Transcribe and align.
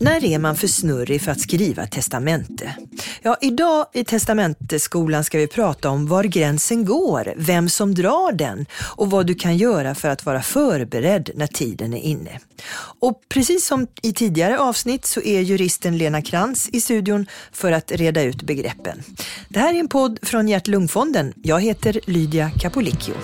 När 0.00 0.24
är 0.24 0.38
man 0.38 0.56
för 0.56 0.66
snurrig 0.66 1.22
för 1.22 1.32
att 1.32 1.40
skriva 1.40 1.86
testamente? 1.86 2.76
Ja, 3.22 3.36
idag 3.40 3.86
i 3.92 4.04
testamenteskolan 4.04 5.24
ska 5.24 5.38
vi 5.38 5.46
prata 5.46 5.90
om 5.90 6.06
var 6.06 6.24
gränsen 6.24 6.84
går, 6.84 7.34
vem 7.36 7.68
som 7.68 7.94
drar 7.94 8.32
den 8.32 8.66
och 8.96 9.10
vad 9.10 9.26
du 9.26 9.34
kan 9.34 9.56
göra 9.56 9.94
för 9.94 10.08
att 10.08 10.26
vara 10.26 10.42
förberedd 10.42 11.30
när 11.34 11.46
tiden 11.46 11.94
är 11.94 12.00
inne. 12.00 12.40
Och 13.00 13.22
precis 13.28 13.66
som 13.66 13.86
i 14.02 14.12
tidigare 14.12 14.58
avsnitt 14.58 15.06
så 15.06 15.20
är 15.20 15.40
juristen 15.40 15.98
Lena 15.98 16.22
Krantz 16.22 16.68
i 16.72 16.80
studion 16.80 17.26
för 17.52 17.72
att 17.72 17.92
reda 17.92 18.22
ut 18.22 18.42
begreppen. 18.42 19.02
Det 19.48 19.58
här 19.58 19.74
är 19.74 19.78
en 19.78 19.88
podd 19.88 20.18
från 20.22 20.48
Hjärt-Lungfonden. 20.48 21.32
Jag 21.42 21.60
heter 21.60 22.00
Lydia 22.06 22.50
Capolicchio. 22.60 23.14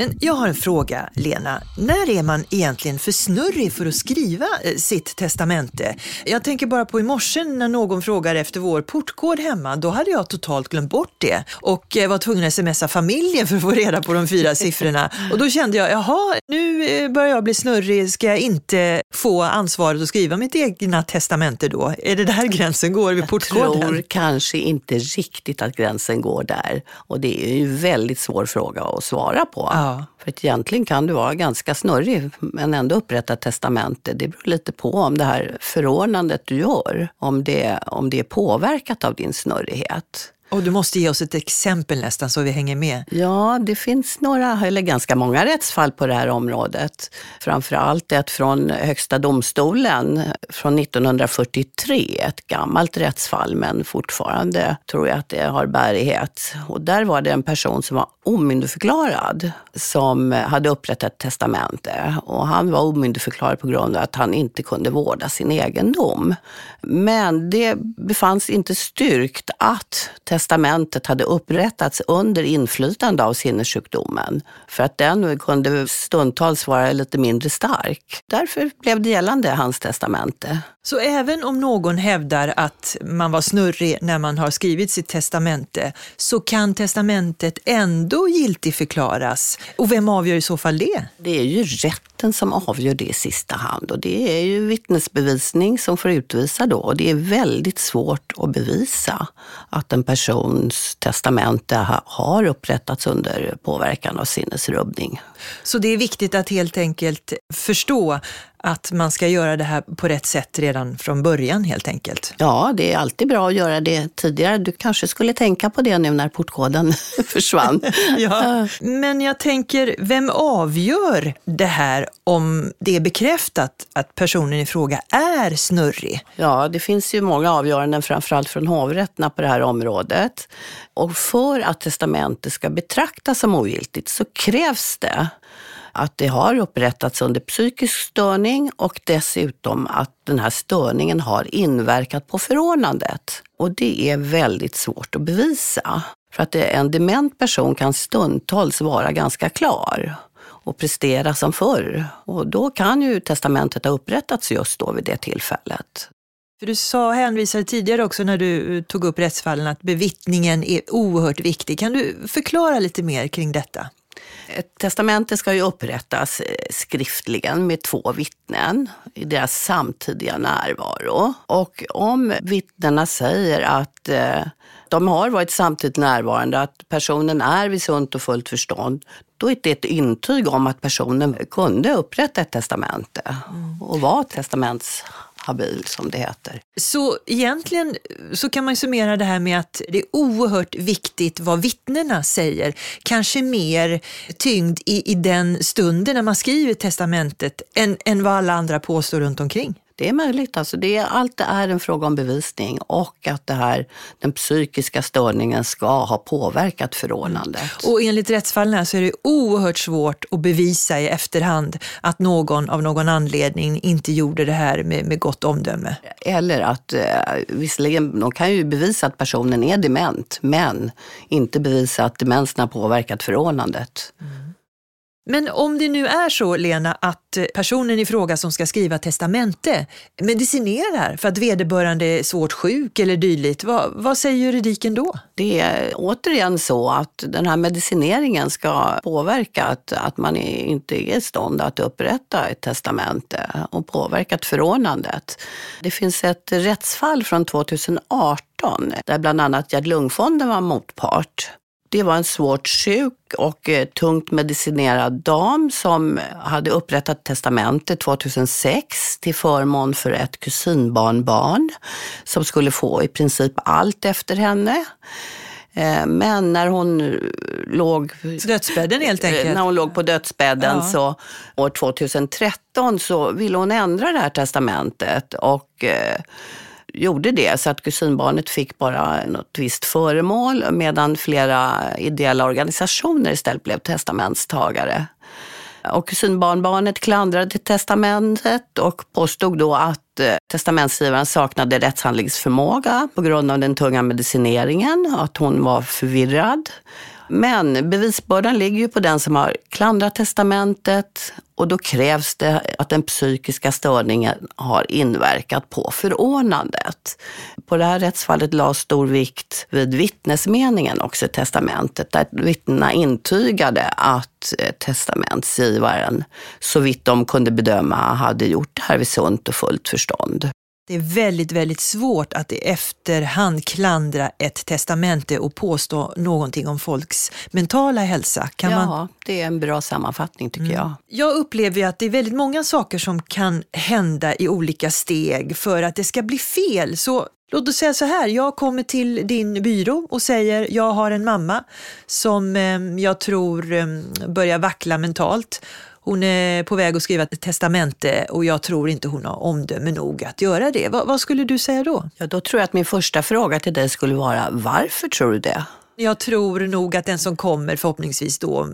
Men 0.00 0.18
jag 0.20 0.34
har 0.34 0.48
en 0.48 0.54
fråga, 0.54 1.08
Lena. 1.14 1.62
När 1.78 2.10
är 2.10 2.22
man 2.22 2.44
egentligen 2.50 2.98
för 2.98 3.12
snurrig 3.12 3.72
för 3.72 3.86
att 3.86 3.94
skriva 3.94 4.46
eh, 4.64 4.76
sitt 4.76 5.16
testamente? 5.16 5.96
Jag 6.24 6.44
tänker 6.44 6.66
bara 6.66 6.84
på 6.84 7.00
i 7.00 7.02
morse 7.02 7.44
när 7.44 7.68
någon 7.68 8.02
frågade 8.02 8.40
efter 8.40 8.60
vår 8.60 8.82
portkod 8.82 9.40
hemma. 9.40 9.76
Då 9.76 9.90
hade 9.90 10.10
jag 10.10 10.28
totalt 10.28 10.68
glömt 10.68 10.90
bort 10.90 11.14
det 11.18 11.44
och 11.52 11.96
eh, 11.96 12.08
var 12.08 12.18
tvungen 12.18 12.44
att 12.44 12.54
smsa 12.54 12.88
familjen 12.88 13.46
för 13.46 13.56
att 13.56 13.62
få 13.62 13.70
reda 13.70 14.02
på 14.02 14.12
de 14.12 14.28
fyra 14.28 14.54
siffrorna. 14.54 15.10
Och 15.32 15.38
då 15.38 15.50
kände 15.50 15.76
jag, 15.76 15.90
jaha, 15.90 16.34
nu 16.48 16.84
eh, 16.84 17.08
börjar 17.08 17.28
jag 17.28 17.44
bli 17.44 17.54
snurrig. 17.54 18.12
Ska 18.12 18.26
jag 18.26 18.38
inte 18.38 19.02
få 19.14 19.42
ansvaret 19.42 20.02
att 20.02 20.08
skriva 20.08 20.36
mitt 20.36 20.56
egna 20.56 21.02
testamente 21.02 21.68
då? 21.68 21.94
Är 21.98 22.16
det 22.16 22.24
där 22.24 22.46
gränsen 22.46 22.92
går 22.92 23.12
vid 23.12 23.28
portkoden? 23.28 23.80
Jag 23.80 23.88
tror 23.88 24.02
kanske 24.08 24.58
inte 24.58 24.98
riktigt 24.98 25.62
att 25.62 25.76
gränsen 25.76 26.20
går 26.20 26.44
där. 26.44 26.82
Och 26.92 27.20
det 27.20 27.44
är 27.44 27.54
ju 27.54 27.64
en 27.64 27.76
väldigt 27.76 28.18
svår 28.18 28.46
fråga 28.46 28.82
att 28.82 29.04
svara 29.04 29.46
på. 29.46 29.68
Ja. 29.72 29.89
För 30.18 30.30
att 30.30 30.44
egentligen 30.44 30.84
kan 30.84 31.06
du 31.06 31.12
vara 31.12 31.34
ganska 31.34 31.74
snurrig 31.74 32.30
men 32.38 32.74
ändå 32.74 32.94
upprätta 32.94 33.32
ett 33.32 33.40
testamente. 33.40 34.12
Det 34.12 34.28
beror 34.28 34.42
lite 34.44 34.72
på 34.72 34.92
om 34.92 35.18
det 35.18 35.24
här 35.24 35.56
förordnandet 35.60 36.42
du 36.44 36.56
gör, 36.56 37.08
om 37.18 37.44
det, 37.44 37.78
om 37.86 38.10
det 38.10 38.18
är 38.18 38.24
påverkat 38.24 39.04
av 39.04 39.14
din 39.14 39.32
snurrighet. 39.32 40.32
Och 40.50 40.62
du 40.62 40.70
måste 40.70 41.00
ge 41.00 41.08
oss 41.08 41.22
ett 41.22 41.34
exempel 41.34 42.00
nästan 42.00 42.30
så 42.30 42.40
vi 42.40 42.50
hänger 42.50 42.76
med. 42.76 43.04
Ja, 43.10 43.58
det 43.62 43.74
finns 43.74 44.20
några, 44.20 44.60
eller 44.66 44.80
ganska 44.80 45.16
många 45.16 45.44
rättsfall 45.44 45.92
på 45.92 46.06
det 46.06 46.14
här 46.14 46.28
området. 46.28 47.10
Framförallt 47.40 48.12
ett 48.12 48.30
från 48.30 48.70
Högsta 48.70 49.18
domstolen 49.18 50.22
från 50.48 50.78
1943, 50.78 52.20
ett 52.28 52.46
gammalt 52.46 52.96
rättsfall 52.96 53.56
men 53.56 53.84
fortfarande 53.84 54.76
tror 54.90 55.08
jag 55.08 55.18
att 55.18 55.28
det 55.28 55.42
har 55.42 55.66
bärighet. 55.66 56.54
Och 56.68 56.80
där 56.80 57.04
var 57.04 57.22
det 57.22 57.30
en 57.30 57.42
person 57.42 57.82
som 57.82 57.96
var 57.96 58.06
omyndigförklarad 58.24 59.52
som 59.74 60.32
hade 60.32 60.68
upprättat 60.68 61.12
ett 61.12 61.18
testamente. 61.18 62.16
Och 62.22 62.46
han 62.46 62.70
var 62.70 62.80
omyndigförklarad 62.80 63.58
på 63.58 63.66
grund 63.66 63.96
av 63.96 64.02
att 64.02 64.16
han 64.16 64.34
inte 64.34 64.62
kunde 64.62 64.90
vårda 64.90 65.28
sin 65.28 65.52
egendom. 65.52 66.34
Men 66.80 67.50
det 67.50 67.74
befanns 67.96 68.50
inte 68.50 68.74
styrkt 68.74 69.50
att 69.58 70.10
testamentet 70.40 71.06
hade 71.06 71.24
upprättats 71.24 72.02
under 72.08 72.42
inflytande 72.42 73.24
av 73.24 73.34
sinnessjukdomen. 73.34 74.42
För 74.68 74.82
att 74.82 74.98
den 74.98 75.38
kunde 75.38 75.88
stundtals 75.88 76.66
vara 76.66 76.92
lite 76.92 77.18
mindre 77.18 77.50
stark. 77.50 78.22
Därför 78.26 78.70
blev 78.82 79.00
det 79.00 79.08
gällande 79.08 79.50
hans 79.50 79.80
testamente. 79.80 80.58
Så 80.82 80.98
även 80.98 81.44
om 81.44 81.60
någon 81.60 81.98
hävdar 81.98 82.54
att 82.56 82.96
man 83.00 83.32
var 83.32 83.40
snurrig 83.40 83.98
när 84.02 84.18
man 84.18 84.38
har 84.38 84.50
skrivit 84.50 84.90
sitt 84.90 85.08
testamente, 85.08 85.92
så 86.16 86.40
kan 86.40 86.74
testamentet 86.74 87.58
ändå 87.64 88.28
giltigförklaras. 88.28 89.58
Och 89.76 89.92
vem 89.92 90.08
avgör 90.08 90.36
i 90.36 90.42
så 90.42 90.56
fall 90.56 90.78
det? 90.78 91.04
Det 91.18 91.38
är 91.38 91.44
ju 91.44 91.64
rätten 92.20 92.32
som 92.32 92.52
avgör 92.52 92.94
det 92.94 93.04
i 93.04 93.12
sista 93.12 93.56
hand 93.56 93.90
och 93.90 94.00
det 94.00 94.38
är 94.38 94.44
ju 94.44 94.66
vittnesbevisning 94.66 95.78
som 95.78 95.96
får 95.96 96.10
utvisa 96.10 96.66
då. 96.66 96.76
Och 96.76 96.96
det 96.96 97.10
är 97.10 97.14
väldigt 97.14 97.78
svårt 97.78 98.32
att 98.36 98.50
bevisa 98.50 99.26
att 99.70 99.92
en 99.92 100.02
persons 100.02 100.96
testamente 100.98 101.76
har 102.04 102.44
upprättats 102.44 103.06
under 103.06 103.56
påverkan 103.62 104.18
av 104.18 104.24
sinnesrubbning. 104.24 105.20
Så 105.62 105.78
det 105.78 105.88
är 105.88 105.96
viktigt 105.96 106.34
att 106.34 106.48
helt 106.48 106.76
enkelt 106.76 107.32
förstå 107.52 108.20
att 108.62 108.92
man 108.92 109.10
ska 109.10 109.28
göra 109.28 109.56
det 109.56 109.64
här 109.64 109.80
på 109.80 110.08
rätt 110.08 110.26
sätt 110.26 110.58
redan 110.58 110.98
från 110.98 111.22
början 111.22 111.64
helt 111.64 111.88
enkelt? 111.88 112.34
Ja, 112.38 112.72
det 112.74 112.92
är 112.92 112.98
alltid 112.98 113.28
bra 113.28 113.48
att 113.48 113.54
göra 113.54 113.80
det 113.80 114.16
tidigare. 114.16 114.58
Du 114.58 114.72
kanske 114.72 115.06
skulle 115.06 115.32
tänka 115.32 115.70
på 115.70 115.82
det 115.82 115.98
nu 115.98 116.10
när 116.10 116.28
portkoden 116.28 116.92
försvann. 117.26 117.80
ja. 118.18 118.68
Men 118.80 119.20
jag 119.20 119.38
tänker, 119.38 119.94
vem 119.98 120.30
avgör 120.30 121.34
det 121.44 121.64
här 121.64 122.08
om 122.24 122.72
det 122.78 122.96
är 122.96 123.00
bekräftat 123.00 123.86
att 123.92 124.14
personen 124.14 124.58
i 124.58 124.66
fråga 124.66 125.00
är 125.12 125.56
snurrig? 125.56 126.20
Ja, 126.36 126.68
det 126.68 126.80
finns 126.80 127.14
ju 127.14 127.20
många 127.20 127.52
avgöranden, 127.52 128.02
framförallt 128.02 128.48
från 128.48 128.66
hovrätterna 128.66 129.30
på 129.30 129.42
det 129.42 129.48
här 129.48 129.60
området. 129.60 130.48
Och 130.94 131.16
för 131.16 131.60
att 131.60 131.80
testamentet 131.80 132.52
ska 132.52 132.70
betraktas 132.70 133.38
som 133.38 133.54
ogiltigt 133.54 134.08
så 134.08 134.24
krävs 134.32 134.98
det 134.98 135.28
att 135.92 136.18
det 136.18 136.26
har 136.26 136.58
upprättats 136.58 137.22
under 137.22 137.40
psykisk 137.40 137.94
störning 137.94 138.70
och 138.76 139.00
dessutom 139.04 139.86
att 139.86 140.10
den 140.24 140.38
här 140.38 140.50
störningen 140.50 141.20
har 141.20 141.54
inverkat 141.54 142.26
på 142.26 142.38
förordnandet. 142.38 143.42
Och 143.58 143.70
det 143.70 144.10
är 144.10 144.16
väldigt 144.16 144.74
svårt 144.74 145.14
att 145.16 145.22
bevisa. 145.22 146.02
För 146.32 146.42
att 146.42 146.54
en 146.54 146.90
dement 146.90 147.38
person 147.38 147.74
kan 147.74 147.92
stundtals 147.92 148.80
vara 148.80 149.12
ganska 149.12 149.48
klar 149.48 150.14
och 150.42 150.76
prestera 150.76 151.34
som 151.34 151.52
förr. 151.52 152.04
Och 152.24 152.46
då 152.46 152.70
kan 152.70 153.02
ju 153.02 153.20
testamentet 153.20 153.84
ha 153.84 153.92
upprättats 153.92 154.52
just 154.52 154.80
då 154.80 154.92
vid 154.92 155.04
det 155.04 155.16
tillfället. 155.16 156.10
För 156.60 156.66
du 156.66 156.74
sa, 156.74 157.12
hänvisade 157.12 157.64
tidigare 157.64 158.04
också 158.04 158.24
när 158.24 158.38
du 158.38 158.76
eh, 158.76 158.82
tog 158.82 159.04
upp 159.04 159.18
rättsfallen 159.18 159.66
att 159.66 159.82
bevittningen 159.82 160.64
är 160.64 160.80
oerhört 160.94 161.40
viktig. 161.40 161.78
Kan 161.78 161.92
du 161.92 162.16
förklara 162.28 162.78
lite 162.78 163.02
mer 163.02 163.28
kring 163.28 163.52
detta? 163.52 163.90
Ett 164.48 164.78
testamente 164.78 165.36
ska 165.36 165.54
ju 165.54 165.60
upprättas 165.60 166.40
eh, 166.40 166.54
skriftligen 166.70 167.66
med 167.66 167.82
två 167.82 168.12
vittnen 168.16 168.88
i 169.14 169.24
deras 169.24 169.64
samtidiga 169.64 170.38
närvaro. 170.38 171.34
Och 171.46 171.84
om 171.90 172.34
vittnena 172.42 173.06
säger 173.06 173.60
att 173.60 174.08
eh, 174.08 174.42
de 174.88 175.08
har 175.08 175.30
varit 175.30 175.50
samtidigt 175.50 175.96
närvarande, 175.96 176.60
att 176.60 176.88
personen 176.88 177.40
är 177.40 177.68
vid 177.68 177.82
sunt 177.82 178.14
och 178.14 178.22
fullt 178.22 178.48
förstånd, 178.48 179.04
då 179.36 179.50
är 179.50 179.56
det 179.62 179.70
ett 179.70 179.84
intyg 179.84 180.48
om 180.48 180.66
att 180.66 180.80
personen 180.80 181.36
kunde 181.50 181.92
upprätta 181.92 182.40
ett 182.40 182.50
testamente 182.50 183.36
och 183.80 184.00
var 184.00 184.24
testaments 184.24 185.04
habil 185.46 185.82
som 185.86 186.10
det 186.10 186.18
heter. 186.18 186.60
Så 186.76 187.18
egentligen 187.26 187.96
så 188.32 188.50
kan 188.50 188.64
man 188.64 188.76
summera 188.76 189.16
det 189.16 189.24
här 189.24 189.38
med 189.38 189.60
att 189.60 189.82
det 189.88 189.98
är 189.98 190.04
oerhört 190.12 190.74
viktigt 190.74 191.40
vad 191.40 191.62
vittnena 191.62 192.22
säger. 192.22 192.74
Kanske 193.02 193.42
mer 193.42 194.00
tyngd 194.38 194.78
i, 194.86 195.12
i 195.12 195.14
den 195.14 195.64
stunden 195.64 196.14
när 196.14 196.22
man 196.22 196.36
skriver 196.36 196.74
testamentet 196.74 197.62
än, 197.74 197.96
än 198.04 198.22
vad 198.22 198.32
alla 198.32 198.52
andra 198.52 198.80
påstår 198.80 199.20
runt 199.20 199.40
omkring. 199.40 199.74
Det 200.00 200.08
är 200.08 200.12
möjligt. 200.12 200.56
Alltså 200.56 200.76
det 200.76 200.96
är, 200.96 201.04
allt 201.04 201.40
är 201.40 201.68
en 201.68 201.80
fråga 201.80 202.06
om 202.06 202.14
bevisning 202.14 202.78
och 202.80 203.26
att 203.26 203.46
det 203.46 203.54
här, 203.54 203.86
den 204.18 204.32
psykiska 204.32 205.02
störningen 205.02 205.64
ska 205.64 206.04
ha 206.04 206.18
påverkat 206.18 206.94
förordnandet. 206.94 207.84
Och 207.84 208.02
enligt 208.02 208.30
rättsfallen 208.30 208.86
så 208.86 208.96
är 208.96 209.00
det 209.00 209.12
oerhört 209.24 209.78
svårt 209.78 210.24
att 210.30 210.40
bevisa 210.40 211.00
i 211.00 211.08
efterhand 211.08 211.78
att 212.00 212.18
någon 212.18 212.70
av 212.70 212.82
någon 212.82 213.08
anledning 213.08 213.80
inte 213.80 214.12
gjorde 214.12 214.44
det 214.44 214.52
här 214.52 214.82
med, 214.82 215.06
med 215.06 215.20
gott 215.20 215.44
omdöme. 215.44 215.96
Eller 216.20 216.60
att, 216.60 216.92
eh, 216.92 217.02
visserligen, 217.48 218.20
de 218.20 218.32
kan 218.32 218.52
ju 218.52 218.64
bevisa 218.64 219.06
att 219.06 219.18
personen 219.18 219.64
är 219.64 219.76
dement, 219.76 220.38
men 220.42 220.90
inte 221.28 221.60
bevisa 221.60 222.04
att 222.04 222.18
demensen 222.18 222.60
har 222.60 222.68
påverkat 222.68 223.22
förordnandet. 223.22 224.12
Mm. 224.20 224.39
Men 225.30 225.48
om 225.48 225.78
det 225.78 225.88
nu 225.88 226.06
är 226.06 226.28
så, 226.28 226.56
Lena, 226.56 226.96
att 227.00 227.36
eh, 227.36 227.44
personen 227.54 227.98
i 227.98 228.06
fråga 228.06 228.36
som 228.36 228.52
ska 228.52 228.66
skriva 228.66 228.98
testamente 228.98 229.86
medicinerar 230.22 231.16
för 231.16 231.28
att 231.28 231.38
vederbörande 231.38 232.04
är 232.04 232.22
svårt 232.22 232.52
sjuk 232.52 232.98
eller 232.98 233.16
dylikt, 233.16 233.64
vad, 233.64 233.92
vad 233.94 234.18
säger 234.18 234.36
juridiken 234.36 234.94
då? 234.94 235.12
Det 235.34 235.60
är 235.60 235.92
återigen 235.94 236.58
så 236.58 236.90
att 236.90 237.24
den 237.28 237.46
här 237.46 237.56
medicineringen 237.56 238.50
ska 238.50 239.00
påverka 239.02 239.64
att, 239.64 239.92
att 239.92 240.16
man 240.16 240.36
inte 240.36 241.10
är 241.10 241.16
i 241.16 241.20
stånd 241.20 241.60
att 241.60 241.78
upprätta 241.78 242.48
ett 242.48 242.60
testamente 242.60 243.50
och 243.70 243.86
påverkat 243.86 244.44
förordnandet. 244.44 245.42
Det 245.80 245.90
finns 245.90 246.24
ett 246.24 246.52
rättsfall 246.52 247.24
från 247.24 247.44
2018 247.44 248.92
där 249.06 249.18
bland 249.18 249.40
annat 249.40 249.72
Hjärt-Lungfonden 249.72 250.48
var 250.48 250.60
motpart. 250.60 251.50
Det 251.92 252.02
var 252.02 252.16
en 252.16 252.24
svårt 252.24 252.68
sjuk 252.68 253.34
och 253.38 253.68
eh, 253.68 253.84
tungt 253.84 254.30
medicinerad 254.30 255.12
dam 255.12 255.70
som 255.70 256.20
hade 256.40 256.70
upprättat 256.70 257.24
testamente 257.24 257.96
2006 257.96 259.18
till 259.20 259.34
förmån 259.34 259.94
för 259.94 260.10
ett 260.10 260.40
kusinbarnbarn 260.40 261.70
som 262.24 262.44
skulle 262.44 262.70
få 262.70 263.02
i 263.02 263.08
princip 263.08 263.52
allt 263.56 264.04
efter 264.04 264.36
henne. 264.36 264.84
Eh, 265.72 266.06
men 266.06 266.52
när 266.52 266.66
hon 266.66 267.20
låg... 267.66 268.12
Dödsbädden 268.46 269.00
helt 269.00 269.24
enkelt? 269.24 269.54
När 269.54 269.62
hon 269.62 269.74
låg 269.74 269.94
på 269.94 270.02
dödsbädden 270.02 270.76
ja. 270.76 270.82
så 270.82 271.14
år 271.56 271.70
2013 271.70 272.98
så 272.98 273.32
ville 273.32 273.58
hon 273.58 273.72
ändra 273.72 274.12
det 274.12 274.18
här 274.18 274.30
testamentet 274.30 275.34
och 275.34 275.84
eh, 275.84 276.20
gjorde 276.94 277.30
det 277.30 277.60
så 277.60 277.70
att 277.70 277.82
kusinbarnet 277.82 278.50
fick 278.50 278.78
bara 278.78 279.26
något 279.26 279.58
visst 279.58 279.84
föremål 279.84 280.64
medan 280.70 281.16
flera 281.16 281.72
ideella 281.98 282.44
organisationer 282.44 283.30
istället 283.30 283.62
blev 283.62 283.78
testamentstagare. 283.78 285.06
Och 285.92 286.08
kusinbarnbarnet 286.08 287.00
klandrade 287.00 287.58
testamentet 287.58 288.78
och 288.78 289.02
påstod 289.12 289.58
då 289.58 289.74
att 289.74 290.20
eh, 290.20 290.34
testamentsgivaren 290.52 291.26
saknade 291.26 291.78
rättshandlingsförmåga 291.78 293.08
på 293.14 293.22
grund 293.22 293.50
av 293.50 293.58
den 293.58 293.74
tunga 293.74 294.02
medicineringen, 294.02 295.16
att 295.18 295.36
hon 295.36 295.64
var 295.64 295.82
förvirrad. 295.82 296.70
Men 297.32 297.90
bevisbördan 297.90 298.58
ligger 298.58 298.78
ju 298.78 298.88
på 298.88 299.00
den 299.00 299.20
som 299.20 299.36
har 299.36 299.56
klandrat 299.68 300.14
testamentet 300.14 301.32
och 301.54 301.68
då 301.68 301.78
krävs 301.78 302.34
det 302.34 302.74
att 302.78 302.88
den 302.88 303.02
psykiska 303.02 303.72
störningen 303.72 304.46
har 304.56 304.90
inverkat 304.90 305.70
på 305.70 305.90
förordnandet. 305.92 307.22
På 307.66 307.76
det 307.76 307.84
här 307.84 307.98
rättsfallet 307.98 308.54
lades 308.54 308.78
stor 308.78 309.06
vikt 309.06 309.66
vid 309.70 309.94
vittnesmeningen 309.94 311.00
också 311.00 311.26
i 311.26 311.28
testamentet, 311.28 312.12
där 312.12 312.26
vittnena 312.32 312.92
intygade 312.92 313.82
att 313.88 314.54
eh, 314.58 314.72
testamentsgivaren, 314.78 316.24
så 316.60 316.80
vitt 316.80 317.04
de 317.04 317.24
kunde 317.24 317.50
bedöma, 317.50 317.96
hade 317.96 318.46
gjort 318.46 318.70
det 318.72 318.82
här 318.82 318.98
vid 318.98 319.08
sunt 319.08 319.48
och 319.48 319.54
fullt 319.54 319.88
förstånd. 319.88 320.50
Det 320.90 320.96
är 320.96 321.14
väldigt, 321.14 321.52
väldigt 321.52 321.80
svårt 321.80 322.32
att 322.32 322.52
i 322.52 322.56
efterhand 322.56 323.64
klandra 323.64 324.30
ett 324.38 324.66
testamente 324.66 325.38
och 325.38 325.54
påstå 325.54 326.14
någonting 326.16 326.68
om 326.68 326.78
folks 326.78 327.32
mentala 327.50 328.00
hälsa. 328.00 328.48
Kan 328.56 328.70
ja, 328.70 328.86
man... 328.86 329.08
det 329.26 329.40
är 329.40 329.46
en 329.46 329.60
bra 329.60 329.80
sammanfattning 329.80 330.50
tycker 330.50 330.64
mm. 330.64 330.76
jag. 330.76 330.92
Jag 331.06 331.36
upplever 331.36 331.86
att 331.86 331.98
det 331.98 332.06
är 332.06 332.10
väldigt 332.10 332.34
många 332.34 332.64
saker 332.64 332.98
som 332.98 333.22
kan 333.22 333.62
hända 333.72 334.34
i 334.34 334.48
olika 334.48 334.90
steg 334.90 335.56
för 335.56 335.82
att 335.82 335.96
det 335.96 336.04
ska 336.04 336.22
bli 336.22 336.38
fel. 336.38 336.96
Så 336.96 337.28
Låt 337.52 337.68
oss 337.68 337.76
säga 337.76 337.94
så 337.94 338.04
här, 338.04 338.28
jag 338.28 338.56
kommer 338.56 338.82
till 338.82 339.26
din 339.26 339.62
byrå 339.62 340.06
och 340.10 340.22
säger 340.22 340.66
jag 340.70 340.92
har 340.92 341.10
en 341.10 341.24
mamma 341.24 341.64
som 342.06 342.56
eh, 342.56 342.80
jag 343.02 343.20
tror 343.20 343.72
eh, 343.72 343.86
börjar 344.28 344.58
vackla 344.58 344.98
mentalt 344.98 345.62
hon 346.10 346.22
är 346.22 346.62
på 346.62 346.76
väg 346.76 346.96
att 346.96 347.02
skriva 347.02 347.22
ett 347.22 347.40
testamente 347.40 348.26
och 348.30 348.44
jag 348.44 348.62
tror 348.62 348.88
inte 348.88 349.08
hon 349.08 349.24
har 349.24 349.42
omdöme 349.42 349.92
nog 349.92 350.24
att 350.24 350.42
göra 350.42 350.70
det. 350.70 350.88
Va, 350.88 351.04
vad 351.04 351.20
skulle 351.20 351.44
du 351.44 351.58
säga 351.58 351.82
då? 351.82 352.10
Ja, 352.16 352.26
då 352.26 352.40
tror 352.40 352.60
jag 352.60 352.64
att 352.64 352.72
min 352.72 352.84
första 352.84 353.22
fråga 353.22 353.60
till 353.60 353.72
dig 353.72 353.88
skulle 353.88 354.14
vara, 354.14 354.48
varför 354.50 355.08
tror 355.08 355.32
du 355.32 355.38
det? 355.38 355.64
Jag 355.96 356.18
tror 356.18 356.60
nog 356.60 356.96
att 356.96 357.06
den 357.06 357.18
som 357.18 357.36
kommer 357.36 357.76
förhoppningsvis 357.76 358.38
då 358.38 358.68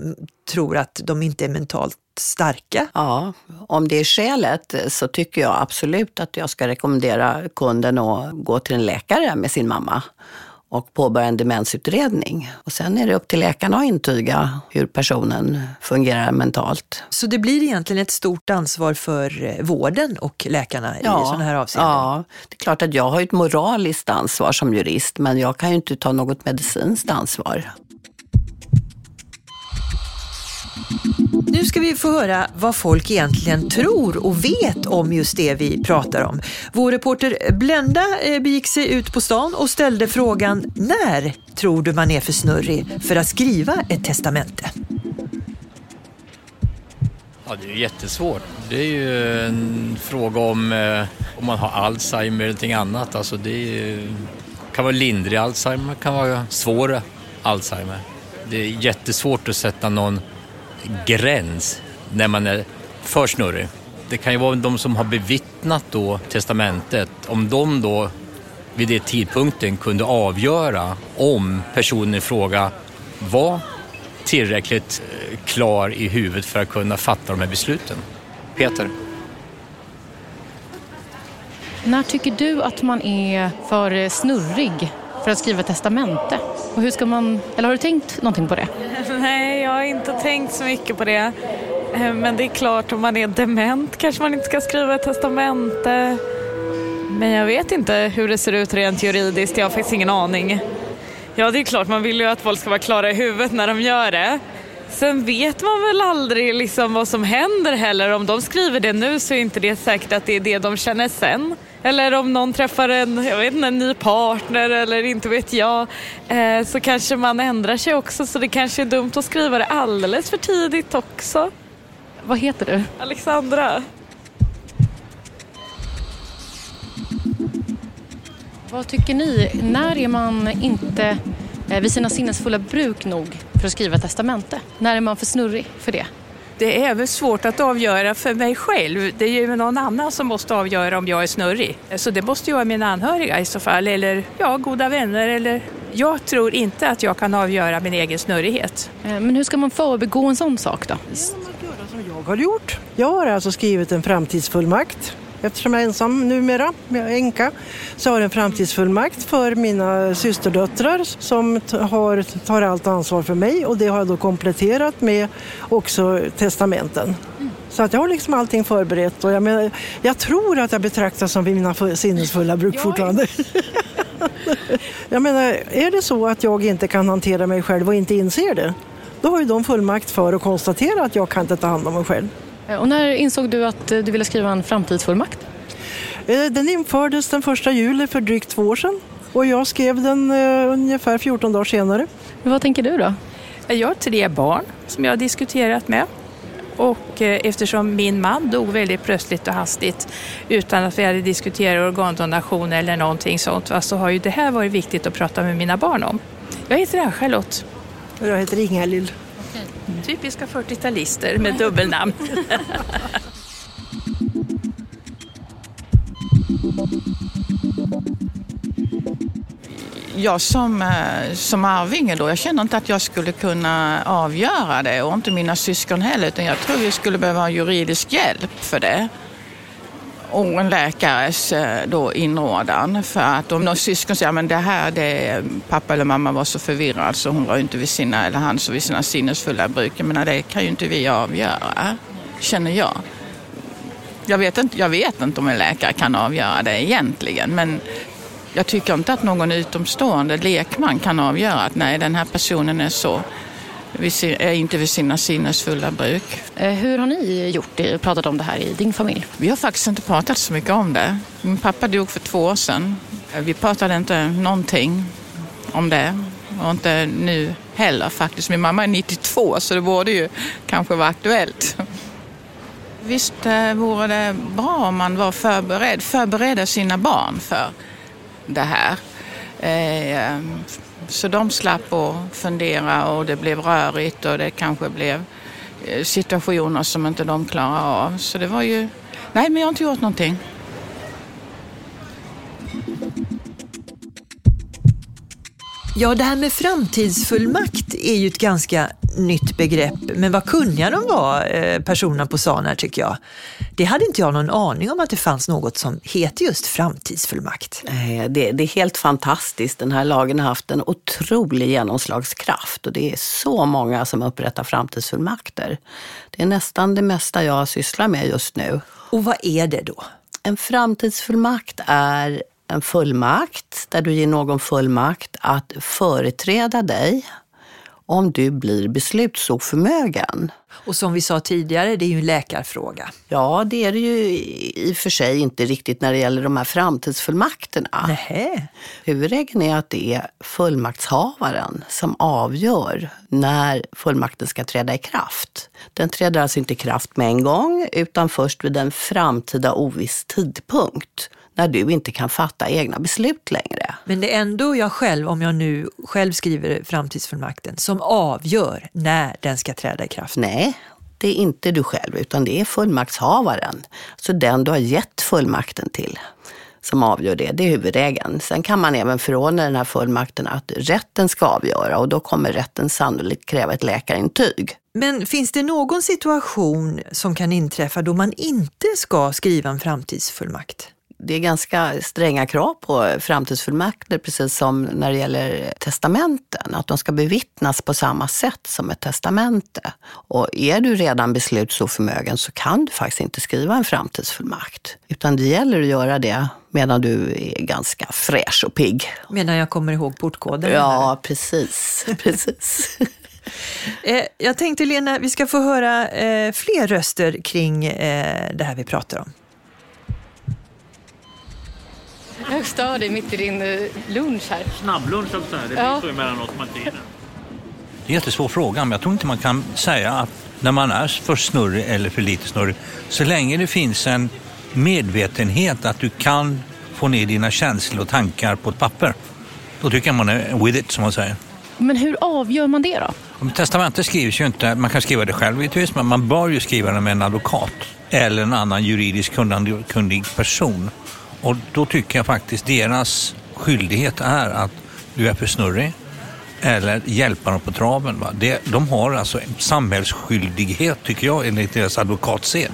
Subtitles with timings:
[0.50, 2.88] tror att de inte är mentalt starka.
[2.94, 3.32] Ja,
[3.68, 8.58] om det är skälet så tycker jag absolut att jag ska rekommendera kunden att gå
[8.58, 10.02] till en läkare med sin mamma
[10.68, 12.50] och påbörja en demensutredning.
[12.64, 17.02] Och sen är det upp till läkarna att intyga hur personen fungerar mentalt.
[17.10, 21.44] Så det blir egentligen ett stort ansvar för eh, vården och läkarna ja, i sådana
[21.44, 21.92] här avseenden?
[21.92, 25.68] Ja, det är klart att jag har ett moraliskt ansvar som jurist, men jag kan
[25.68, 27.64] ju inte ta något medicinskt ansvar.
[31.48, 35.84] Nu ska vi få höra vad folk egentligen tror och vet om just det vi
[35.84, 36.40] pratar om.
[36.72, 41.92] Vår reporter Blenda eh, begick sig ut på stan och ställde frågan när tror du
[41.92, 44.70] man är för snurrig för att skriva ett testamente?
[47.48, 48.42] Ja, det är jättesvårt.
[48.68, 51.04] Det är ju en fråga om eh,
[51.38, 53.14] om man har Alzheimer eller någonting annat.
[53.14, 54.08] Alltså det är,
[54.74, 57.00] kan vara lindrig Alzheimer, kan vara svår
[57.42, 57.98] Alzheimer.
[58.50, 60.20] Det är jättesvårt att sätta någon
[61.06, 61.82] gräns
[62.14, 62.64] när man är
[63.02, 63.68] för snurrig.
[64.08, 68.10] Det kan ju vara de som har bevittnat då testamentet, om de då
[68.74, 72.70] vid den tidpunkten kunde avgöra om personen i fråga
[73.18, 73.60] var
[74.24, 77.96] tillräckligt eh, klar i huvudet för att kunna fatta de här besluten.
[78.56, 78.88] Peter?
[81.84, 84.92] När tycker du att man är för snurrig
[85.24, 86.38] för att skriva testamente?
[86.74, 88.68] Och hur ska man, eller har du tänkt någonting på det?
[89.20, 91.32] Nej, jag har inte tänkt så mycket på det.
[91.94, 95.02] Eh, men det är klart, om man är dement kanske man inte ska skriva ett
[95.02, 96.16] testamente.
[97.10, 100.60] Men jag vet inte hur det ser ut rent juridiskt, jag har faktiskt ingen aning.
[101.34, 103.66] Ja, det är klart, man vill ju att folk ska vara klara i huvudet när
[103.66, 104.38] de gör det.
[104.88, 108.10] Sen vet man väl aldrig liksom vad som händer heller.
[108.10, 110.76] Om de skriver det nu så är inte det säkert att det är det de
[110.76, 111.56] känner sen.
[111.86, 115.88] Eller om någon träffar en, jag vet inte, en ny partner eller inte vet jag.
[116.28, 119.64] Eh, så kanske man ändrar sig också så det kanske är dumt att skriva det
[119.64, 121.50] alldeles för tidigt också.
[122.24, 122.82] Vad heter du?
[122.98, 123.82] Alexandra.
[128.70, 129.50] Vad tycker ni?
[129.62, 131.18] När är man inte
[131.70, 134.60] eh, vid sina sinnesfulla bruk nog för att skriva testamente?
[134.78, 136.06] När är man för snurrig för det?
[136.58, 139.12] Det är även svårt att avgöra för mig själv.
[139.18, 141.78] Det är ju någon annan som måste avgöra om jag är snurrig.
[141.96, 145.28] Så det måste ju vara mina anhöriga i så fall, eller ja, goda vänner.
[145.28, 145.62] Eller...
[145.92, 148.90] Jag tror inte att jag kan avgöra min egen snurrighet.
[149.04, 150.94] Eh, men hur ska man förbegå en sån sak då?
[151.14, 151.38] Som
[152.08, 152.78] jag har gjort.
[152.96, 157.52] Jag har alltså skrivit en framtidsfullmakt eftersom jag är ensam numera, änka,
[157.96, 163.66] så har jag en framtidsfullmakt för mina systerdöttrar som har, tar allt ansvar för mig
[163.66, 165.28] och det har jag då kompletterat med
[165.60, 167.14] också testamenten.
[167.70, 169.70] Så att jag har liksom allting förberett och jag, menar,
[170.02, 173.26] jag tror att jag betraktas som mina sinnesfulla bruk fortfarande.
[175.08, 178.54] jag menar, är det så att jag inte kan hantera mig själv och inte inser
[178.54, 178.74] det,
[179.20, 181.94] då har ju de fullmakt för att konstatera att jag kan inte ta hand om
[181.94, 182.28] mig själv.
[182.68, 185.46] Eh, och när insåg du att eh, du ville skriva en framtidsfullmakt?
[186.26, 189.00] Eh, den infördes den första juli för drygt två år sedan
[189.32, 190.30] och jag skrev den
[190.70, 192.06] ungefär 14 dagar senare.
[192.42, 193.14] Vad tänker du då?
[193.74, 196.04] Jag har tre barn som jag har diskuterat med.
[196.76, 200.08] Och eftersom min man dog väldigt plötsligt och hastigt
[200.48, 204.72] utan att vi hade diskuterat organdonation eller någonting sånt så har ju det här varit
[204.72, 206.18] viktigt att prata med mina barn om.
[206.68, 207.64] Jag heter Ann-Charlotte.
[208.20, 209.12] Och jag heter Ingalill.
[210.06, 212.12] Typiska 40-talister med dubbelnamn.
[220.16, 225.02] jag som, eh, som arvinge då, jag känner inte att jag skulle kunna avgöra det
[225.02, 229.08] och inte mina syskon heller utan jag tror vi skulle behöva juridisk hjälp för det.
[230.36, 234.90] Och en läkares eh, då inrådan för att om någon syskon säger att det här,
[234.90, 238.58] det pappa eller mamma var så förvirrad så hon var inte vid sina, eller han
[238.58, 239.92] så vid sina sinnesfulla bruk.
[239.96, 241.96] Jag menar, det kan ju inte vi avgöra,
[242.40, 242.92] känner jag.
[244.26, 247.80] Jag vet, inte, jag vet inte om en läkare kan avgöra det egentligen men
[248.52, 252.88] jag tycker inte att någon utomstående lekman kan avgöra att nej, den här personen är
[252.88, 253.20] så
[254.22, 256.42] är inte vid sina sinnesfulla bruk.
[256.56, 259.26] Eh, hur har ni gjort, pratat om det här i din familj?
[259.36, 261.18] Vi har faktiskt inte pratat så mycket om det.
[261.42, 262.96] Min pappa dog för två år sedan.
[263.38, 265.04] Vi pratade inte någonting
[265.72, 266.18] om det
[266.62, 268.50] och inte nu heller faktiskt.
[268.50, 270.28] Min mamma är 92 så det borde ju
[270.66, 271.76] kanske vara aktuellt.
[273.04, 277.70] Visst eh, vore det bra om man var förberedd, förbereda sina barn för
[278.46, 278.96] det här.
[281.08, 285.22] Så de slapp att fundera och det blev rörigt och det kanske blev
[285.86, 288.18] eh, situationer som inte de klarar av.
[288.18, 288.88] Så det var ju...
[289.32, 290.36] Nej, men jag har inte gjort någonting.
[295.98, 301.06] Ja, det här med framtidsfullmakt är ju ett ganska nytt begrepp, men vad kunniga de
[301.08, 303.16] var, eh, personerna på Sanar tycker jag.
[303.74, 307.82] Det hade inte jag någon aning om att det fanns något som heter just framtidsfullmakt.
[308.28, 309.78] Det, det är helt fantastiskt.
[309.78, 314.64] Den här lagen har haft en otrolig genomslagskraft och det är så många som upprättar
[314.64, 315.78] framtidsfullmakter.
[316.30, 318.80] Det är nästan det mesta jag sysslar med just nu.
[319.10, 320.04] Och vad är det då?
[320.42, 327.26] En framtidsfullmakt är en fullmakt där du ger någon fullmakt att företräda dig
[328.06, 330.52] om du blir beslutsoförmögen.
[330.68, 333.10] Och som vi sa tidigare, det är ju en läkarfråga.
[333.28, 334.38] Ja, det är det ju
[334.74, 338.06] i och för sig inte riktigt när det gäller de här framtidsfullmakterna.
[338.06, 338.68] Nähä.
[339.04, 345.70] Huvudregeln är att det är fullmaktshavaren som avgör när fullmakten ska träda i kraft.
[345.94, 350.24] Den träder alltså inte i kraft med en gång, utan först vid en framtida oviss
[350.24, 353.94] tidpunkt när du inte kan fatta egna beslut längre.
[354.04, 359.36] Men det är ändå jag själv, om jag nu själv skriver framtidsfullmakten, som avgör när
[359.40, 360.36] den ska träda i kraft?
[360.36, 360.78] Nej,
[361.18, 363.86] det är inte du själv, utan det är fullmaktshavaren.
[364.16, 366.18] Så den du har gett fullmakten till
[366.86, 367.52] som avgör det.
[367.52, 368.40] Det är huvudregeln.
[368.40, 372.52] Sen kan man även förordna den här fullmakten att rätten ska avgöra och då kommer
[372.52, 374.76] rätten sannolikt kräva ett läkarintyg.
[374.94, 380.88] Men finns det någon situation som kan inträffa då man inte ska skriva en framtidsfullmakt?
[381.18, 386.74] Det är ganska stränga krav på framtidsfullmakter, precis som när det gäller testamenten.
[386.74, 389.92] Att de ska bevittnas på samma sätt som ett testamente.
[390.08, 394.96] Och är du redan beslutsoförmögen så kan du faktiskt inte skriva en framtidsfullmakt.
[395.08, 399.04] Utan det gäller att göra det medan du är ganska fräsch och pigg.
[399.30, 400.72] Medan jag kommer ihåg portkoden?
[400.72, 402.06] Ja, precis.
[402.22, 402.98] precis.
[404.02, 408.74] Eh, jag tänkte Lena, vi ska få höra eh, fler röster kring eh, det här
[408.74, 409.32] vi pratar om.
[412.50, 414.64] Jag stör dig mitt i din eh, lunch här.
[414.80, 415.58] Snabblunch också.
[415.68, 416.00] Det ja.
[416.00, 417.00] finns emellanåt man inte hinner.
[418.06, 420.90] Det är en jättesvår fråga, men jag tror inte man kan säga att när man
[420.90, 422.74] är för snurrig eller för lite snurrig,
[423.08, 424.28] så länge det finns en
[424.72, 426.62] medvetenhet att du kan
[426.94, 429.14] få ner dina känslor och tankar på ett papper,
[429.80, 431.36] då tycker jag man är with it, som man säger.
[431.78, 433.48] Men hur avgör man det då?
[433.50, 436.92] Testamentet skrivs ju inte, man kan skriva det själv givetvis, men man bör ju skriva
[436.92, 437.72] det med en advokat
[438.10, 439.34] eller en annan juridiskt
[439.88, 440.90] kunnig person.
[441.46, 444.70] Och då tycker jag faktiskt deras skyldighet är att
[445.14, 445.92] du är för snurrig
[446.60, 448.20] eller hjälpa dem på traven.
[448.20, 448.30] Va?
[448.38, 452.70] Det, de har alltså en samhällsskyldighet, tycker jag, enligt deras advokatsed.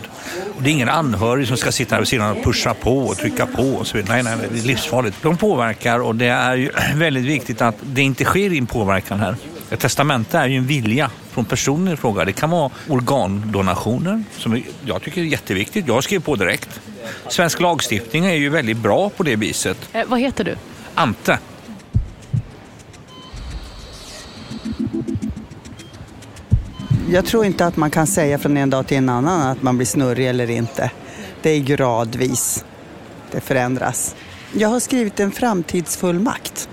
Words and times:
Och 0.57 0.63
det 0.63 0.71
är 0.71 0.73
ingen 0.73 0.89
anhörig 0.89 1.49
som 1.49 1.57
ska 1.57 1.73
sitta 1.73 1.95
här 1.95 2.01
vid 2.01 2.09
sidan 2.09 2.37
och 2.37 2.45
pusha 2.45 2.75
på 2.75 2.99
och 2.99 3.17
trycka 3.17 3.47
på 3.47 3.63
och 3.63 3.87
så 3.87 3.97
vidare. 3.97 4.23
Nej, 4.23 4.37
nej, 4.37 4.49
det 4.53 4.59
är 4.59 4.63
livsfarligt. 4.63 5.17
De 5.23 5.37
påverkar 5.37 5.99
och 5.99 6.17
det 6.17 6.27
är 6.27 6.57
ju 6.57 6.71
väldigt 6.95 7.25
viktigt 7.25 7.63
att 7.63 7.77
det 7.83 8.03
inte 8.03 8.25
sker 8.25 8.53
en 8.53 8.67
påverkan 8.67 9.21
här. 9.21 9.37
Ett 9.71 9.81
testamente 9.81 10.39
är 10.39 10.47
ju 10.47 10.57
en 10.57 10.67
vilja 10.67 11.11
från 11.31 11.45
personen 11.45 11.95
i 11.95 11.97
fråga. 11.97 12.25
Det 12.25 12.33
kan 12.33 12.51
vara 12.51 12.71
organdonationer 12.89 14.25
som 14.39 14.63
jag 14.85 15.03
tycker 15.03 15.21
är 15.21 15.25
jätteviktigt. 15.25 15.89
Jag 15.89 16.05
skrev 16.05 16.21
på 16.21 16.37
direkt. 16.37 16.81
Svensk 17.29 17.61
lagstiftning 17.61 18.25
är 18.25 18.35
ju 18.35 18.49
väldigt 18.49 18.77
bra 18.77 19.11
på 19.11 19.23
det 19.23 19.37
viset. 19.37 19.79
Eh, 19.93 20.07
vad 20.07 20.21
heter 20.21 20.45
du? 20.45 20.57
Ante. 20.95 21.39
Jag 27.11 27.27
tror 27.27 27.45
inte 27.45 27.67
att 27.67 27.77
man 27.77 27.91
kan 27.91 28.07
säga 28.07 28.39
från 28.39 28.57
en 28.57 28.71
dag 28.71 28.87
till 28.87 28.97
en 28.97 29.09
annan 29.09 29.41
att 29.41 29.63
man 29.63 29.77
blir 29.77 29.87
snurrig 29.87 30.29
eller 30.29 30.51
inte. 30.51 30.91
Det 31.43 31.51
är 31.51 31.61
gradvis 31.61 32.65
det 33.33 33.41
förändras. 33.41 34.17
Jag 34.53 34.69
har 34.69 34.81
skrivit 34.81 35.21
en 35.21 35.33
framtidsfullmakt 35.33 36.69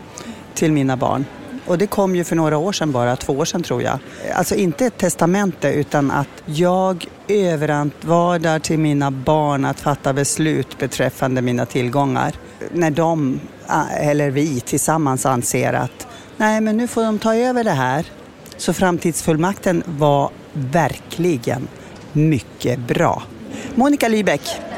till 0.53 0.71
mina 0.71 0.98
barn. 0.98 1.25
Och 1.69 1.77
det 1.77 1.88
kom 1.88 2.15
ju 2.15 2.23
för 2.23 2.35
några 2.35 2.57
år 2.57 2.71
sedan 2.71 2.91
bara, 2.91 3.15
två 3.15 3.33
år 3.33 3.45
sedan 3.45 3.63
tror 3.63 3.81
jag. 3.81 3.99
Alltså 4.33 4.55
inte 4.55 4.85
ett 4.85 4.97
testamente 4.97 5.73
utan 5.73 6.11
att 6.11 6.27
jag 6.45 7.05
överantvardar 7.27 8.59
till 8.59 8.79
mina 8.79 9.11
barn 9.11 9.65
att 9.65 9.79
fatta 9.79 10.13
beslut 10.13 10.79
beträffande 10.79 11.41
mina 11.41 11.65
tillgångar. 11.65 12.35
När 12.71 12.91
de, 12.91 13.39
eller 13.99 14.29
vi 14.29 14.59
tillsammans 14.59 15.25
anser 15.25 15.73
att 15.73 16.07
Nej, 16.38 16.61
men 16.61 16.77
nu 16.77 16.88
får 16.88 17.03
de 17.03 17.19
ta 17.19 17.35
över 17.35 17.63
det 17.63 17.71
här. 17.71 18.05
Så 18.57 18.73
framtidsfullmakten 18.73 19.83
var 19.85 20.29
verkligen 20.53 21.67
mycket 22.13 22.79
bra. 22.79 23.23
Monica 23.75 24.07
Lybeck. 24.07 24.68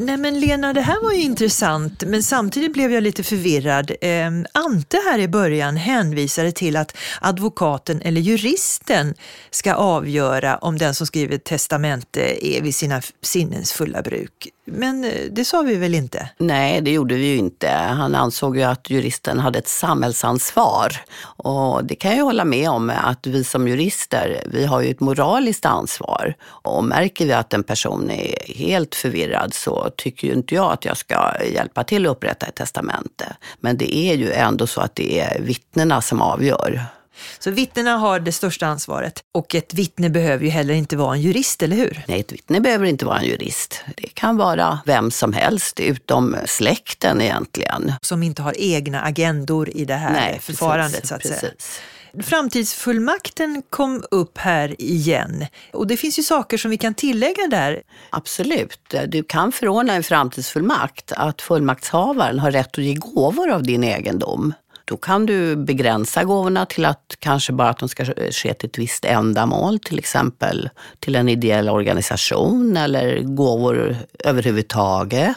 Nej 0.00 0.16
men 0.16 0.40
Lena, 0.40 0.72
det 0.72 0.80
här 0.80 1.02
var 1.02 1.12
ju 1.12 1.20
intressant, 1.20 2.02
men 2.06 2.22
samtidigt 2.22 2.72
blev 2.72 2.92
jag 2.92 3.02
lite 3.02 3.22
förvirrad. 3.22 3.90
Eh, 4.00 4.26
Ante 4.54 4.96
här 4.96 5.18
i 5.18 5.28
början 5.28 5.76
hänvisade 5.76 6.52
till 6.52 6.76
att 6.76 6.96
advokaten 7.20 8.02
eller 8.02 8.20
juristen 8.20 9.14
ska 9.50 9.74
avgöra 9.74 10.56
om 10.58 10.78
den 10.78 10.94
som 10.94 11.06
skriver 11.06 11.38
testamente 11.38 12.46
är 12.46 12.62
vid 12.62 12.74
sina 12.74 13.02
sinnens 13.22 13.72
fulla 13.72 14.02
bruk. 14.02 14.48
Men 14.72 15.04
eh, 15.04 15.10
det 15.30 15.44
sa 15.44 15.62
vi 15.62 15.74
väl 15.74 15.94
inte? 15.94 16.28
Nej, 16.38 16.80
det 16.80 16.90
gjorde 16.90 17.14
vi 17.14 17.26
ju 17.26 17.36
inte. 17.36 17.68
Han 17.68 18.14
ansåg 18.14 18.56
ju 18.56 18.62
att 18.62 18.90
juristen 18.90 19.38
hade 19.38 19.58
ett 19.58 19.68
samhällsansvar. 19.68 20.96
Och 21.20 21.84
det 21.84 21.94
kan 21.94 22.16
jag 22.16 22.24
hålla 22.24 22.44
med 22.44 22.70
om, 22.70 22.90
att 22.90 23.26
vi 23.26 23.44
som 23.44 23.68
jurister, 23.68 24.42
vi 24.46 24.66
har 24.66 24.80
ju 24.80 24.90
ett 24.90 25.00
moraliskt 25.00 25.66
ansvar. 25.66 26.34
Och 26.44 26.84
märker 26.84 27.26
vi 27.26 27.32
att 27.32 27.54
en 27.54 27.62
person 27.62 28.10
är 28.10 28.54
helt 28.54 28.94
förvirrad 28.94 29.54
så 29.54 29.90
tycker 29.96 30.28
ju 30.28 30.34
inte 30.34 30.54
jag 30.54 30.72
att 30.72 30.84
jag 30.84 30.96
ska 30.96 31.32
hjälpa 31.52 31.84
till 31.84 32.06
att 32.06 32.10
upprätta 32.10 32.46
ett 32.46 32.54
testamente. 32.54 33.36
Men 33.60 33.76
det 33.76 33.96
är 33.96 34.14
ju 34.14 34.32
ändå 34.32 34.66
så 34.66 34.80
att 34.80 34.94
det 34.94 35.20
är 35.20 35.40
vittnena 35.40 36.00
som 36.00 36.22
avgör. 36.22 36.82
Så 37.38 37.50
vittnena 37.50 37.96
har 37.96 38.20
det 38.20 38.32
största 38.32 38.66
ansvaret 38.66 39.20
och 39.34 39.54
ett 39.54 39.74
vittne 39.74 40.10
behöver 40.10 40.44
ju 40.44 40.50
heller 40.50 40.74
inte 40.74 40.96
vara 40.96 41.14
en 41.14 41.20
jurist, 41.20 41.62
eller 41.62 41.76
hur? 41.76 42.04
Nej, 42.08 42.20
ett 42.20 42.32
vittne 42.32 42.60
behöver 42.60 42.86
inte 42.86 43.04
vara 43.04 43.18
en 43.18 43.24
jurist. 43.24 43.84
Det 43.96 44.08
kan 44.14 44.36
vara 44.36 44.78
vem 44.86 45.10
som 45.10 45.32
helst, 45.32 45.80
utom 45.80 46.36
släkten 46.46 47.20
egentligen. 47.20 47.92
Som 48.02 48.22
inte 48.22 48.42
har 48.42 48.54
egna 48.58 49.02
agendor 49.02 49.68
i 49.68 49.84
det 49.84 49.94
här 49.94 50.12
Nej, 50.12 50.38
förfarandet 50.42 50.92
precis, 50.92 51.08
så 51.08 51.14
att 51.14 51.22
säga. 51.22 51.34
precis. 51.50 51.80
Framtidsfullmakten 52.22 53.62
kom 53.70 54.04
upp 54.10 54.38
här 54.38 54.82
igen 54.82 55.46
och 55.72 55.86
det 55.86 55.96
finns 55.96 56.18
ju 56.18 56.22
saker 56.22 56.58
som 56.58 56.70
vi 56.70 56.78
kan 56.78 56.94
tillägga 56.94 57.46
där. 57.50 57.82
Absolut. 58.10 58.94
Du 59.08 59.22
kan 59.22 59.52
förordna 59.52 59.92
en 59.92 60.02
framtidsfullmakt 60.02 61.12
att 61.12 61.42
fullmaktshavaren 61.42 62.38
har 62.38 62.50
rätt 62.50 62.78
att 62.78 62.84
ge 62.84 62.94
gåvor 62.94 63.50
av 63.50 63.62
din 63.62 63.84
egendom. 63.84 64.54
Då 64.88 64.96
kan 64.96 65.26
du 65.26 65.56
begränsa 65.56 66.24
gåvorna 66.24 66.66
till 66.66 66.84
att 66.84 67.16
kanske 67.18 67.52
bara 67.52 67.68
att 67.68 67.78
de 67.78 67.88
ska 67.88 68.04
ske 68.30 68.54
till 68.54 68.68
ett 68.68 68.78
visst 68.78 69.04
ändamål, 69.04 69.78
till 69.78 69.98
exempel 69.98 70.70
till 71.00 71.16
en 71.16 71.28
ideell 71.28 71.68
organisation 71.68 72.76
eller 72.76 73.20
gåvor 73.20 73.96
överhuvudtaget. 74.24 75.36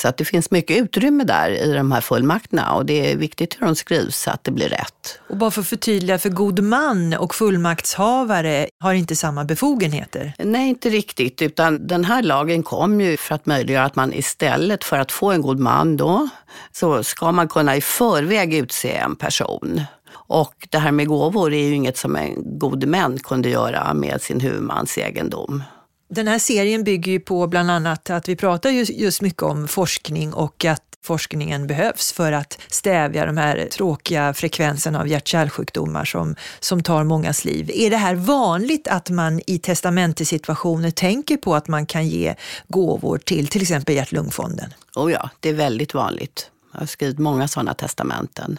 Så 0.00 0.08
att 0.08 0.16
det 0.16 0.24
finns 0.24 0.50
mycket 0.50 0.76
utrymme 0.76 1.24
där 1.24 1.50
i 1.50 1.72
de 1.72 1.92
här 1.92 2.00
fullmakterna 2.00 2.74
och 2.74 2.86
det 2.86 3.12
är 3.12 3.16
viktigt 3.16 3.56
hur 3.58 3.66
de 3.66 3.76
skrivs 3.76 4.16
så 4.16 4.30
att 4.30 4.44
det 4.44 4.50
blir 4.50 4.68
rätt. 4.68 5.20
Och 5.28 5.36
bara 5.36 5.50
för 5.50 5.60
att 5.60 5.66
förtydliga, 5.66 6.18
för 6.18 6.28
god 6.28 6.60
man 6.60 7.14
och 7.14 7.34
fullmaktshavare 7.34 8.66
har 8.80 8.94
inte 8.94 9.16
samma 9.16 9.44
befogenheter. 9.44 10.34
Nej, 10.38 10.68
inte 10.68 10.88
riktigt, 10.88 11.42
utan 11.42 11.86
den 11.86 12.04
här 12.04 12.22
lagen 12.22 12.62
kom 12.62 13.00
ju 13.00 13.16
för 13.16 13.34
att 13.34 13.46
möjliggöra 13.46 13.84
att 13.84 13.96
man 13.96 14.12
istället 14.12 14.84
för 14.84 14.98
att 14.98 15.12
få 15.12 15.30
en 15.30 15.42
god 15.42 15.58
man 15.58 15.96
då, 15.96 16.28
så 16.72 17.02
ska 17.02 17.32
man 17.32 17.48
kunna 17.48 17.76
i 17.76 17.80
förväg 17.80 18.54
utse 18.54 18.92
en 18.92 19.16
person. 19.16 19.80
Och 20.28 20.68
det 20.70 20.78
här 20.78 20.92
med 20.92 21.08
gåvor 21.08 21.52
är 21.52 21.68
ju 21.68 21.74
inget 21.74 21.96
som 21.96 22.16
en 22.16 22.58
god 22.58 22.86
män 22.86 23.18
kunde 23.18 23.48
göra 23.48 23.94
med 23.94 24.22
sin 24.22 24.40
huvudmans 24.40 24.98
egendom. 24.98 25.62
Den 26.08 26.28
här 26.28 26.38
serien 26.38 26.84
bygger 26.84 27.12
ju 27.12 27.20
på 27.20 27.46
bland 27.46 27.70
annat 27.70 28.10
att 28.10 28.28
vi 28.28 28.36
pratar 28.36 28.70
just, 28.70 28.90
just 28.90 29.22
mycket 29.22 29.42
om 29.42 29.68
forskning 29.68 30.32
och 30.32 30.64
att 30.64 30.82
forskningen 31.06 31.66
behövs 31.66 32.12
för 32.12 32.32
att 32.32 32.58
stävja 32.68 33.26
de 33.26 33.36
här 33.36 33.68
tråkiga 33.72 34.34
frekvenserna 34.34 35.00
av 35.00 35.08
hjärt-kärlsjukdomar 35.08 36.04
som, 36.04 36.36
som 36.60 36.82
tar 36.82 37.04
mångas 37.04 37.44
liv. 37.44 37.70
Är 37.74 37.90
det 37.90 37.96
här 37.96 38.14
vanligt 38.14 38.88
att 38.88 39.10
man 39.10 39.40
i 39.46 39.58
testamentesituationer 39.58 40.90
tänker 40.90 41.36
på 41.36 41.54
att 41.54 41.68
man 41.68 41.86
kan 41.86 42.08
ge 42.08 42.34
gåvor 42.68 43.18
till 43.18 43.48
till 43.48 43.62
exempel 43.62 43.94
hjärt-lungfonden? 43.94 44.74
Oh 44.96 45.12
ja, 45.12 45.30
det 45.40 45.48
är 45.48 45.54
väldigt 45.54 45.94
vanligt. 45.94 46.50
Jag 46.72 46.80
har 46.80 46.86
skrivit 46.86 47.18
många 47.18 47.48
sådana 47.48 47.74
testamenten. 47.74 48.58